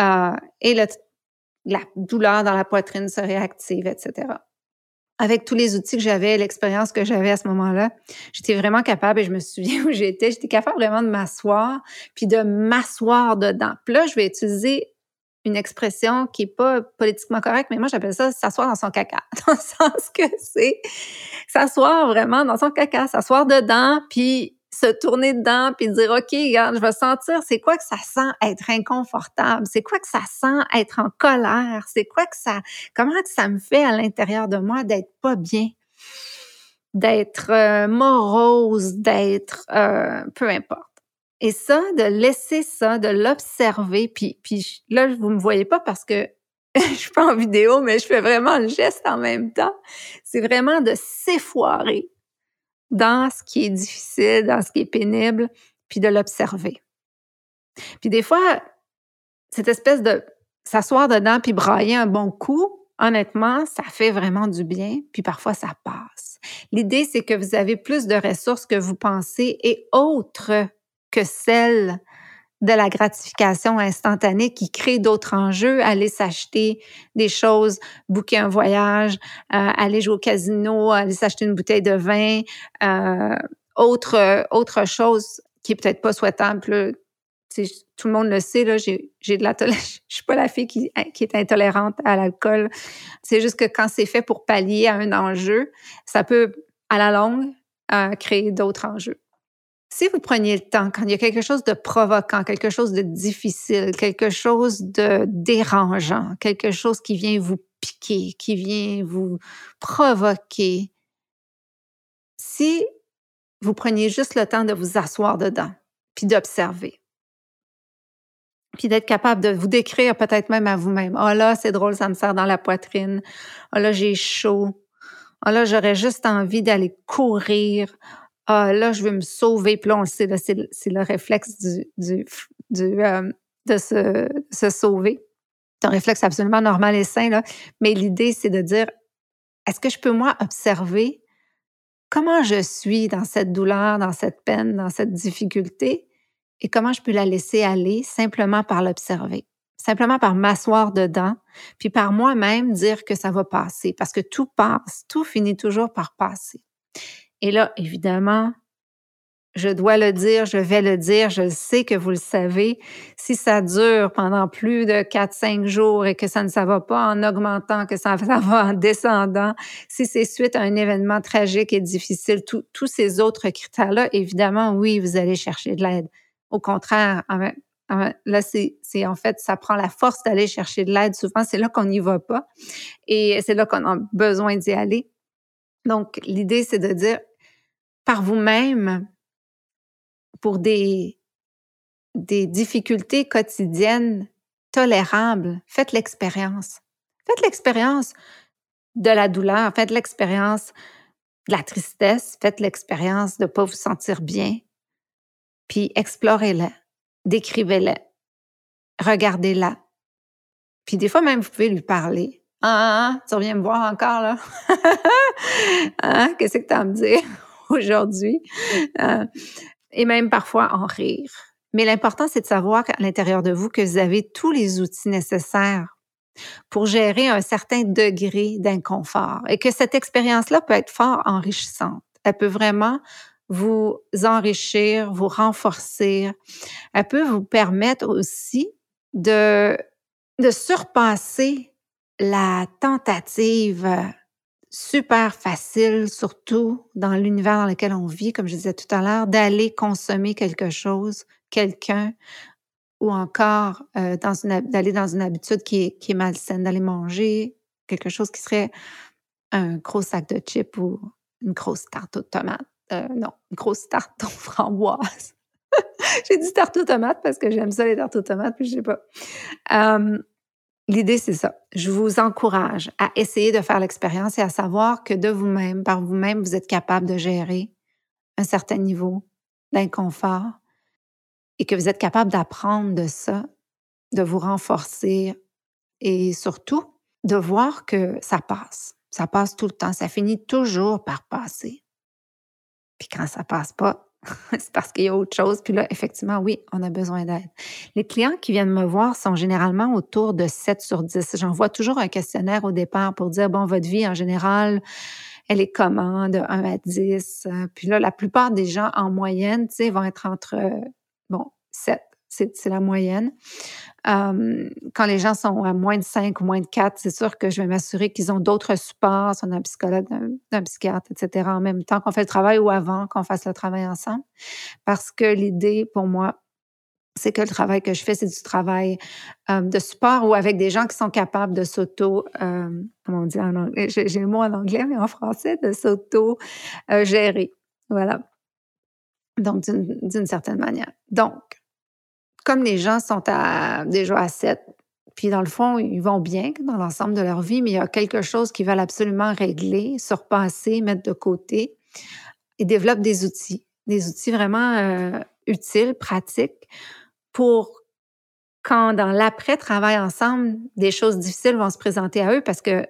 Euh, 0.00 0.36
et 0.60 0.74
la 0.74 1.80
douleur 1.96 2.44
dans 2.44 2.54
la 2.54 2.64
poitrine 2.64 3.08
se 3.08 3.20
réactive, 3.20 3.86
etc. 3.86 4.28
Avec 5.18 5.44
tous 5.44 5.54
les 5.54 5.76
outils 5.76 5.96
que 5.96 6.02
j'avais, 6.02 6.38
l'expérience 6.38 6.92
que 6.92 7.04
j'avais 7.04 7.30
à 7.30 7.36
ce 7.36 7.46
moment-là, 7.48 7.90
j'étais 8.32 8.54
vraiment 8.54 8.82
capable, 8.82 9.20
et 9.20 9.24
je 9.24 9.30
me 9.30 9.40
souviens 9.40 9.84
où 9.84 9.92
j'étais, 9.92 10.30
j'étais 10.30 10.48
capable 10.48 10.76
vraiment 10.76 11.02
de 11.02 11.08
m'asseoir, 11.08 11.80
puis 12.14 12.26
de 12.26 12.42
m'asseoir 12.42 13.36
dedans. 13.36 13.74
Puis 13.84 13.94
là, 13.94 14.06
je 14.06 14.14
vais 14.14 14.26
utiliser 14.26 14.91
une 15.44 15.56
expression 15.56 16.26
qui 16.26 16.42
est 16.42 16.46
pas 16.56 16.82
politiquement 16.82 17.40
correcte, 17.40 17.70
mais 17.70 17.78
moi 17.78 17.88
j'appelle 17.88 18.14
ça 18.14 18.32
s'asseoir 18.32 18.68
dans 18.68 18.74
son 18.74 18.90
caca, 18.90 19.18
dans 19.46 19.52
le 19.52 19.58
sens 19.58 20.10
que 20.14 20.22
c'est 20.38 20.80
s'asseoir 21.48 22.06
vraiment 22.06 22.44
dans 22.44 22.56
son 22.56 22.70
caca, 22.70 23.08
s'asseoir 23.08 23.46
dedans, 23.46 24.00
puis 24.08 24.56
se 24.72 24.86
tourner 24.86 25.34
dedans, 25.34 25.72
puis 25.76 25.90
dire 25.90 26.10
ok, 26.10 26.30
regarde, 26.30 26.76
je 26.76 26.80
vais 26.80 26.92
sentir, 26.92 27.40
c'est 27.46 27.60
quoi 27.60 27.76
que 27.76 27.84
ça 27.84 27.96
sent 28.02 28.30
être 28.42 28.70
inconfortable, 28.70 29.66
c'est 29.70 29.82
quoi 29.82 29.98
que 29.98 30.08
ça 30.08 30.22
sent 30.30 30.64
être 30.74 30.98
en 30.98 31.10
colère, 31.18 31.84
c'est 31.92 32.04
quoi 32.04 32.24
que 32.24 32.36
ça, 32.36 32.62
comment 32.94 33.12
que 33.12 33.28
ça 33.28 33.48
me 33.48 33.58
fait 33.58 33.84
à 33.84 33.92
l'intérieur 33.92 34.48
de 34.48 34.56
moi 34.56 34.84
d'être 34.84 35.10
pas 35.20 35.36
bien, 35.36 35.68
d'être 36.94 37.50
euh, 37.50 37.88
morose, 37.88 38.94
d'être 38.94 39.66
euh, 39.72 40.24
peu 40.34 40.48
importe. 40.48 40.91
Et 41.42 41.50
ça, 41.50 41.82
de 41.98 42.04
laisser 42.04 42.62
ça, 42.62 42.98
de 42.98 43.08
l'observer, 43.08 44.06
puis, 44.06 44.38
puis 44.44 44.84
là, 44.88 45.08
vous 45.08 45.28
me 45.28 45.40
voyez 45.40 45.64
pas 45.64 45.80
parce 45.80 46.04
que 46.04 46.28
je 46.76 46.94
suis 46.94 47.10
pas 47.10 47.26
en 47.26 47.34
vidéo, 47.34 47.80
mais 47.80 47.98
je 47.98 48.06
fais 48.06 48.20
vraiment 48.20 48.58
le 48.58 48.68
geste 48.68 49.02
en 49.06 49.18
même 49.18 49.52
temps. 49.52 49.74
C'est 50.22 50.40
vraiment 50.40 50.80
de 50.80 50.92
s'effoirer 50.94 52.08
dans 52.92 53.28
ce 53.28 53.42
qui 53.42 53.66
est 53.66 53.70
difficile, 53.70 54.46
dans 54.46 54.62
ce 54.62 54.70
qui 54.70 54.82
est 54.82 54.86
pénible, 54.86 55.48
puis 55.88 55.98
de 55.98 56.06
l'observer. 56.06 56.80
Puis 58.00 58.08
des 58.08 58.22
fois, 58.22 58.62
cette 59.50 59.66
espèce 59.66 60.00
de 60.00 60.24
s'asseoir 60.62 61.08
dedans 61.08 61.40
puis 61.40 61.52
brailler 61.52 61.96
un 61.96 62.06
bon 62.06 62.30
coup, 62.30 62.86
honnêtement, 63.00 63.66
ça 63.66 63.82
fait 63.82 64.12
vraiment 64.12 64.46
du 64.46 64.62
bien, 64.62 65.00
puis 65.12 65.22
parfois 65.22 65.54
ça 65.54 65.70
passe. 65.82 66.38
L'idée, 66.70 67.04
c'est 67.04 67.24
que 67.24 67.34
vous 67.34 67.56
avez 67.56 67.76
plus 67.76 68.06
de 68.06 68.14
ressources 68.14 68.64
que 68.64 68.78
vous 68.78 68.94
pensez 68.94 69.58
et 69.64 69.88
autres 69.90 70.68
que 71.12 71.22
celle 71.24 72.00
de 72.62 72.72
la 72.72 72.88
gratification 72.88 73.78
instantanée 73.78 74.54
qui 74.54 74.70
crée 74.70 75.00
d'autres 75.00 75.34
enjeux, 75.34 75.82
aller 75.82 76.08
s'acheter 76.08 76.80
des 77.16 77.28
choses, 77.28 77.78
booker 78.08 78.38
un 78.38 78.48
voyage, 78.48 79.14
euh, 79.52 79.70
aller 79.76 80.00
jouer 80.00 80.14
au 80.14 80.18
casino, 80.18 80.92
aller 80.92 81.12
s'acheter 81.12 81.44
une 81.44 81.54
bouteille 81.54 81.82
de 81.82 81.94
vin, 81.94 82.40
euh, 82.84 83.36
autre 83.76 84.46
autre 84.52 84.86
chose 84.86 85.40
qui 85.62 85.72
est 85.72 85.76
peut-être 85.76 86.00
pas 86.00 86.12
souhaitable. 86.12 86.60
tout 86.60 88.08
le 88.08 88.12
monde 88.12 88.28
le 88.28 88.38
sait, 88.38 88.64
là, 88.64 88.76
j'ai, 88.76 89.10
de 89.26 89.42
la 89.42 89.54
je 89.60 90.00
suis 90.08 90.24
pas 90.24 90.36
la 90.36 90.48
fille 90.48 90.68
qui, 90.68 90.90
qui 91.14 91.24
est 91.24 91.34
intolérante 91.34 91.96
à 92.04 92.16
l'alcool. 92.16 92.70
C'est 93.24 93.40
juste 93.40 93.58
que 93.58 93.64
quand 93.64 93.88
c'est 93.88 94.06
fait 94.06 94.22
pour 94.22 94.44
pallier 94.44 94.86
à 94.86 94.94
un 94.94 95.12
enjeu, 95.12 95.72
ça 96.06 96.22
peut, 96.22 96.52
à 96.90 96.98
la 96.98 97.10
longue, 97.10 97.52
euh, 97.92 98.10
créer 98.14 98.52
d'autres 98.52 98.86
enjeux. 98.86 99.21
Si 99.94 100.08
vous 100.08 100.20
preniez 100.20 100.54
le 100.54 100.62
temps, 100.62 100.90
quand 100.90 101.02
il 101.02 101.10
y 101.10 101.14
a 101.14 101.18
quelque 101.18 101.42
chose 101.42 101.64
de 101.64 101.74
provoquant, 101.74 102.44
quelque 102.44 102.70
chose 102.70 102.92
de 102.92 103.02
difficile, 103.02 103.94
quelque 103.94 104.30
chose 104.30 104.80
de 104.80 105.26
dérangeant, 105.28 106.34
quelque 106.40 106.70
chose 106.70 107.02
qui 107.02 107.14
vient 107.14 107.38
vous 107.38 107.58
piquer, 107.82 108.32
qui 108.38 108.54
vient 108.54 109.04
vous 109.04 109.38
provoquer, 109.80 110.90
si 112.38 112.86
vous 113.60 113.74
preniez 113.74 114.08
juste 114.08 114.34
le 114.34 114.46
temps 114.46 114.64
de 114.64 114.72
vous 114.72 114.96
asseoir 114.96 115.36
dedans, 115.36 115.70
puis 116.14 116.26
d'observer, 116.26 117.02
puis 118.78 118.88
d'être 118.88 119.06
capable 119.06 119.42
de 119.42 119.50
vous 119.50 119.68
décrire 119.68 120.16
peut-être 120.16 120.48
même 120.48 120.68
à 120.68 120.76
vous-même. 120.76 121.18
Oh 121.20 121.34
là, 121.34 121.54
c'est 121.54 121.70
drôle, 121.70 121.96
ça 121.96 122.08
me 122.08 122.14
serre 122.14 122.32
dans 122.32 122.46
la 122.46 122.56
poitrine. 122.56 123.20
Oh 123.76 123.78
là, 123.78 123.92
j'ai 123.92 124.14
chaud. 124.14 124.70
Oh 125.46 125.50
là, 125.50 125.66
j'aurais 125.66 125.96
juste 125.96 126.24
envie 126.24 126.62
d'aller 126.62 126.96
courir 127.04 127.94
ah 128.46 128.72
là, 128.72 128.92
je 128.92 129.02
veux 129.02 129.12
me 129.12 129.20
sauver. 129.20 129.76
Puis 129.76 129.88
là, 129.88 129.96
on 129.96 130.00
le 130.00 130.06
sait, 130.06 130.28
c'est 130.36 130.90
le 130.90 131.02
réflexe 131.02 131.64
euh, 131.66 133.32
de 133.66 133.78
se, 133.78 134.28
se 134.50 134.70
sauver. 134.70 135.20
C'est 135.80 135.88
un 135.88 135.90
réflexe 135.90 136.22
absolument 136.24 136.60
normal 136.60 136.94
et 136.94 137.04
sain, 137.04 137.28
là. 137.28 137.42
mais 137.80 137.92
l'idée, 137.94 138.32
c'est 138.32 138.50
de 138.50 138.60
dire, 138.60 138.86
est-ce 139.66 139.80
que 139.80 139.90
je 139.90 139.98
peux, 139.98 140.12
moi, 140.12 140.36
observer 140.40 141.22
comment 142.08 142.42
je 142.42 142.62
suis 142.62 143.08
dans 143.08 143.24
cette 143.24 143.52
douleur, 143.52 143.98
dans 143.98 144.12
cette 144.12 144.44
peine, 144.44 144.76
dans 144.76 144.90
cette 144.90 145.12
difficulté, 145.12 146.06
et 146.60 146.68
comment 146.68 146.92
je 146.92 147.02
peux 147.02 147.12
la 147.12 147.24
laisser 147.24 147.62
aller 147.62 148.02
simplement 148.02 148.62
par 148.62 148.82
l'observer, 148.82 149.46
simplement 149.76 150.18
par 150.18 150.34
m'asseoir 150.34 150.92
dedans, 150.92 151.34
puis 151.78 151.90
par 151.90 152.12
moi-même 152.12 152.72
dire 152.72 153.04
que 153.04 153.14
ça 153.14 153.30
va 153.30 153.44
passer, 153.44 153.92
parce 153.92 154.12
que 154.12 154.20
tout 154.20 154.46
passe, 154.46 155.04
tout 155.08 155.24
finit 155.24 155.56
toujours 155.56 155.92
par 155.92 156.14
passer. 156.16 156.60
Et 157.42 157.50
là, 157.50 157.72
évidemment, 157.76 158.52
je 159.54 159.68
dois 159.68 159.98
le 159.98 160.12
dire, 160.12 160.46
je 160.46 160.56
vais 160.56 160.80
le 160.80 160.96
dire, 160.96 161.28
je 161.28 161.48
sais 161.50 161.84
que 161.84 161.94
vous 161.94 162.10
le 162.10 162.16
savez. 162.16 162.78
Si 163.16 163.36
ça 163.36 163.60
dure 163.60 164.10
pendant 164.12 164.48
plus 164.48 164.86
de 164.86 165.02
4-5 165.02 165.66
jours 165.66 166.06
et 166.06 166.14
que 166.14 166.26
ça 166.26 166.42
ne 166.42 166.48
ça 166.48 166.64
va 166.64 166.80
pas 166.80 167.08
en 167.08 167.22
augmentant, 167.22 167.84
que 167.84 167.96
ça, 167.96 168.16
ça 168.26 168.38
va 168.38 168.66
en 168.66 168.72
descendant, 168.72 169.54
si 169.88 170.06
c'est 170.06 170.24
suite 170.24 170.56
à 170.56 170.60
un 170.60 170.76
événement 170.76 171.20
tragique 171.20 171.72
et 171.72 171.80
difficile, 171.80 172.42
tous 172.44 172.86
ces 172.86 173.20
autres 173.20 173.50
critères-là, 173.50 174.08
évidemment, 174.12 174.72
oui, 174.72 175.00
vous 175.00 175.16
allez 175.16 175.36
chercher 175.36 175.76
de 175.76 175.82
l'aide. 175.82 176.08
Au 176.50 176.60
contraire, 176.60 177.22
là, 178.24 178.40
c'est 178.42 179.06
en 179.06 179.14
fait, 179.16 179.38
ça 179.38 179.56
prend 179.56 179.74
la 179.74 179.88
force 179.88 180.22
d'aller 180.22 180.46
chercher 180.46 180.84
de 180.84 180.92
l'aide. 180.92 181.14
Souvent, 181.14 181.44
c'est 181.44 181.58
là 181.58 181.68
qu'on 181.68 181.84
n'y 181.84 182.00
va 182.00 182.18
pas 182.18 182.46
et 183.06 183.40
c'est 183.44 183.54
là 183.54 183.66
qu'on 183.66 183.84
a 183.86 183.98
besoin 184.12 184.56
d'y 184.56 184.72
aller. 184.72 185.10
Donc, 185.84 186.20
l'idée, 186.24 186.62
c'est 186.62 186.78
de 186.78 186.92
dire, 186.92 187.18
par 188.04 188.22
vous-même 188.22 189.08
pour 190.40 190.58
des, 190.58 191.18
difficultés 192.14 193.26
quotidiennes 193.28 194.28
tolérables. 194.72 195.62
Faites 195.66 195.92
l'expérience. 195.92 196.80
Faites 197.26 197.40
l'expérience 197.42 198.12
de 198.94 199.10
la 199.10 199.28
douleur, 199.28 199.72
faites 199.74 199.90
l'expérience 199.90 200.72
de 201.48 201.56
la 201.56 201.62
tristesse, 201.62 202.36
faites 202.40 202.60
l'expérience 202.60 203.38
de 203.38 203.44
ne 203.44 203.48
pas 203.48 203.64
vous 203.64 203.72
sentir 203.72 204.20
bien, 204.20 204.58
puis 205.68 205.90
explorez-la, 205.94 206.70
décrivez-la, 207.24 207.94
regardez-la. 209.02 209.78
Puis 210.84 210.96
des 210.96 211.08
fois 211.08 211.22
même, 211.22 211.40
vous 211.40 211.50
pouvez 211.50 211.70
lui 211.70 211.80
parler. 211.80 212.44
Ah, 212.60 212.68
ah, 212.68 213.12
ah 213.14 213.24
tu 213.26 213.34
reviens 213.34 213.54
me 213.54 213.62
voir 213.62 213.90
encore, 213.90 214.20
là? 214.20 214.36
hein? 216.02 216.34
Qu'est-ce 216.38 216.58
que 216.58 216.66
tu 216.66 216.74
as 216.74 216.80
à 216.80 216.84
me 216.84 216.92
dire? 216.92 217.22
aujourd'hui, 217.78 218.40
euh, 219.00 219.26
et 219.92 220.04
même 220.04 220.30
parfois 220.30 220.74
en 220.74 220.86
rire. 220.86 221.30
Mais 221.72 221.84
l'important, 221.84 222.28
c'est 222.28 222.42
de 222.42 222.46
savoir 222.46 222.84
à 222.88 223.02
l'intérieur 223.02 223.42
de 223.42 223.52
vous 223.52 223.68
que 223.68 223.82
vous 223.82 223.98
avez 223.98 224.28
tous 224.28 224.52
les 224.52 224.80
outils 224.80 225.08
nécessaires 225.08 225.96
pour 226.70 226.86
gérer 226.86 227.28
un 227.28 227.40
certain 227.40 227.82
degré 227.82 228.56
d'inconfort 228.58 229.40
et 229.48 229.58
que 229.58 229.70
cette 229.70 229.94
expérience-là 229.94 230.60
peut 230.60 230.74
être 230.74 230.90
fort 230.90 231.22
enrichissante. 231.24 232.02
Elle 232.24 232.36
peut 232.36 232.46
vraiment 232.46 233.00
vous 233.48 233.98
enrichir, 234.24 235.12
vous 235.12 235.28
renforcer. 235.28 236.30
Elle 236.94 237.08
peut 237.08 237.24
vous 237.24 237.42
permettre 237.42 238.06
aussi 238.06 238.68
de, 239.12 239.76
de 240.40 240.50
surpasser 240.50 241.72
la 242.18 242.66
tentative 242.80 243.86
super 244.72 245.34
facile, 245.34 246.08
surtout 246.08 246.86
dans 246.94 247.12
l'univers 247.12 247.58
dans 247.58 247.66
lequel 247.66 247.92
on 247.92 248.06
vit, 248.06 248.32
comme 248.32 248.48
je 248.48 248.56
disais 248.56 248.72
tout 248.72 248.92
à 248.92 249.02
l'heure, 249.02 249.26
d'aller 249.26 249.74
consommer 249.74 250.34
quelque 250.34 250.70
chose, 250.70 251.24
quelqu'un, 251.50 252.14
ou 252.98 253.12
encore 253.12 253.82
euh, 253.96 254.16
d'aller 254.16 254.92
dans 254.92 255.06
une 255.06 255.20
habitude 255.20 255.62
qui 255.62 255.82
est, 255.82 255.98
qui 255.98 256.12
est 256.12 256.14
malsaine, 256.14 256.62
d'aller 256.62 256.80
manger 256.80 257.56
quelque 257.86 258.08
chose 258.08 258.30
qui 258.30 258.40
serait 258.40 258.70
un 259.50 259.76
gros 259.76 260.00
sac 260.00 260.28
de 260.30 260.40
chips 260.40 260.78
ou 260.78 261.00
une 261.42 261.52
grosse 261.52 261.84
tarte 261.90 262.16
aux 262.16 262.22
tomates. 262.22 262.60
Euh, 262.92 263.08
non, 263.14 263.32
une 263.50 263.56
grosse 263.56 263.88
tarte 263.88 264.24
aux 264.24 264.26
framboises. 264.28 265.34
J'ai 266.28 266.38
dit 266.38 266.52
tarte 266.52 266.76
aux 266.78 266.84
tomates 266.84 267.22
parce 267.22 267.38
que 267.38 267.50
j'aime 267.50 267.72
ça 267.72 267.84
les 267.84 267.96
tartes 267.96 268.16
aux 268.16 268.22
tomates, 268.22 268.56
puis 268.56 268.66
je 268.66 268.76
sais 268.76 268.82
pas. 268.82 269.00
L'idée, 270.88 271.18
c'est 271.18 271.34
ça. 271.34 271.54
Je 271.74 271.90
vous 271.90 272.18
encourage 272.18 272.90
à 272.98 273.10
essayer 273.14 273.52
de 273.52 273.60
faire 273.60 273.78
l'expérience 273.78 274.38
et 274.38 274.42
à 274.42 274.48
savoir 274.48 275.04
que 275.04 275.14
de 275.14 275.28
vous-même, 275.28 275.84
par 275.84 276.02
vous-même, 276.02 276.40
vous 276.40 276.54
êtes 276.54 276.66
capable 276.66 277.06
de 277.06 277.16
gérer 277.16 277.72
un 278.36 278.44
certain 278.44 278.78
niveau 278.78 279.22
d'inconfort 279.72 280.52
et 281.58 281.64
que 281.64 281.74
vous 281.74 281.88
êtes 281.88 281.98
capable 281.98 282.32
d'apprendre 282.32 282.94
de 282.94 283.06
ça, 283.06 283.46
de 284.12 284.22
vous 284.22 284.38
renforcer 284.38 285.40
et 286.00 286.32
surtout 286.32 286.84
de 287.24 287.36
voir 287.36 287.86
que 287.86 288.18
ça 288.20 288.40
passe. 288.40 288.96
Ça 289.10 289.26
passe 289.26 289.54
tout 289.54 289.66
le 289.66 289.72
temps. 289.72 289.92
Ça 289.92 290.08
finit 290.08 290.44
toujours 290.44 291.04
par 291.04 291.28
passer. 291.28 291.84
Puis 292.98 293.08
quand 293.08 293.26
ça 293.26 293.44
passe 293.44 293.72
pas, 293.72 294.11
c'est 294.52 294.72
parce 294.72 294.92
qu'il 294.92 295.04
y 295.04 295.08
a 295.08 295.16
autre 295.16 295.36
chose. 295.36 295.60
Puis 295.62 295.72
là, 295.72 295.86
effectivement, 295.90 296.38
oui, 296.38 296.60
on 296.72 296.82
a 296.82 296.90
besoin 296.90 297.24
d'aide. 297.24 297.48
Les 297.96 298.04
clients 298.04 298.36
qui 298.40 298.52
viennent 298.52 298.70
me 298.70 298.84
voir 298.84 299.16
sont 299.16 299.34
généralement 299.34 299.94
autour 299.94 300.34
de 300.34 300.46
7 300.46 300.80
sur 300.80 301.02
10. 301.02 301.36
J'envoie 301.38 301.68
toujours 301.68 301.98
un 301.98 302.08
questionnaire 302.08 302.64
au 302.64 302.72
départ 302.72 303.14
pour 303.14 303.30
dire, 303.30 303.50
bon, 303.50 303.66
votre 303.66 303.88
vie 303.88 304.06
en 304.06 304.14
général, 304.14 304.80
elle 305.48 305.60
est 305.60 305.72
comment 305.72 306.28
de 306.28 306.38
1 306.38 306.64
à 306.64 306.78
10. 306.78 307.48
Puis 307.74 307.88
là, 307.88 307.98
la 307.98 308.12
plupart 308.12 308.52
des 308.52 308.66
gens 308.66 308.90
en 308.94 309.10
moyenne, 309.10 309.68
tu 309.68 309.76
sais, 309.76 309.90
vont 309.90 310.04
être 310.04 310.26
entre, 310.26 310.56
bon, 311.28 311.50
7 311.72 312.00
c'est 312.32 312.68
la 312.68 312.80
moyenne. 312.80 313.32
quand 314.04 315.06
les 315.06 315.18
gens 315.18 315.34
sont 315.34 315.64
à 315.64 315.72
moins 315.72 315.98
de 315.98 316.02
5 316.02 316.40
ou 316.40 316.44
moins 316.44 316.60
de 316.60 316.66
4, 316.66 316.94
c'est 316.96 317.14
sûr 317.14 317.36
que 317.36 317.50
je 317.50 317.60
vais 317.60 317.68
m'assurer 317.68 318.10
qu'ils 318.10 318.32
ont 318.32 318.40
d'autres 318.40 318.76
supports, 318.76 319.34
soit 319.34 319.52
un 319.52 319.60
psychologue, 319.60 320.06
un, 320.52 320.62
psychiatre, 320.62 321.10
etc., 321.10 321.48
en 321.50 321.60
même 321.60 321.84
temps 321.84 322.00
qu'on 322.00 322.12
fait 322.12 322.22
le 322.22 322.26
travail 322.26 322.58
ou 322.58 322.70
avant 322.70 323.06
qu'on 323.06 323.22
fasse 323.22 323.44
le 323.44 323.52
travail 323.52 323.86
ensemble. 323.86 324.24
Parce 324.84 325.12
que 325.12 325.24
l'idée, 325.24 325.84
pour 325.92 326.06
moi, 326.06 326.42
c'est 327.14 327.32
que 327.32 327.42
le 327.42 327.48
travail 327.48 327.82
que 327.82 327.92
je 327.92 328.02
fais, 328.02 328.14
c'est 328.14 328.26
du 328.26 328.42
travail 328.42 328.96
de 329.48 329.78
support 329.78 330.26
ou 330.26 330.34
avec 330.34 330.56
des 330.56 330.70
gens 330.70 330.86
qui 330.86 330.96
sont 330.96 331.10
capables 331.10 331.52
de 331.52 331.64
s'auto, 331.64 332.24
comment 332.38 333.22
on 333.22 333.26
dit 333.26 333.40
en 333.40 333.54
anglais, 333.54 333.88
j'ai 333.90 334.20
le 334.20 334.26
mot 334.26 334.42
en 334.42 334.52
anglais, 334.54 334.86
mais 334.86 334.96
en 334.96 335.08
français, 335.08 335.58
de 335.62 335.72
s'auto-gérer. 335.72 337.52
voilà. 337.90 338.20
Donc, 339.38 339.64
d'une 339.64 340.26
certaine 340.26 340.58
manière. 340.58 340.92
Donc, 341.10 341.61
comme 342.44 342.64
les 342.64 342.78
gens 342.78 343.00
sont 343.00 343.22
à, 343.26 343.84
déjà 343.84 344.18
à 344.18 344.28
7, 344.28 344.60
puis 345.14 345.28
dans 345.28 345.40
le 345.40 345.46
fond, 345.46 345.78
ils 345.78 346.00
vont 346.00 346.18
bien 346.18 346.52
dans 346.64 346.76
l'ensemble 346.76 347.14
de 347.14 347.20
leur 347.20 347.42
vie, 347.42 347.62
mais 347.62 347.70
il 347.70 347.74
y 347.74 347.78
a 347.78 347.86
quelque 347.86 348.22
chose 348.22 348.50
qu'ils 348.52 348.66
veulent 348.66 348.80
absolument 348.80 349.34
régler, 349.34 349.98
surpasser, 349.98 350.80
mettre 350.80 351.02
de 351.02 351.12
côté. 351.12 351.74
Ils 352.58 352.66
développent 352.66 353.00
des 353.00 353.24
outils, 353.24 353.64
des 353.86 354.08
outils 354.08 354.30
vraiment 354.30 354.76
euh, 354.76 355.20
utiles, 355.46 355.94
pratiques, 355.94 356.68
pour 357.32 357.82
quand 358.62 358.94
dans 358.94 359.10
l'après-travail 359.10 359.98
ensemble, 359.98 360.56
des 360.76 360.92
choses 360.92 361.18
difficiles 361.18 361.56
vont 361.56 361.70
se 361.70 361.78
présenter 361.78 362.20
à 362.20 362.34
eux 362.34 362.40
parce 362.40 362.60
que 362.60 362.86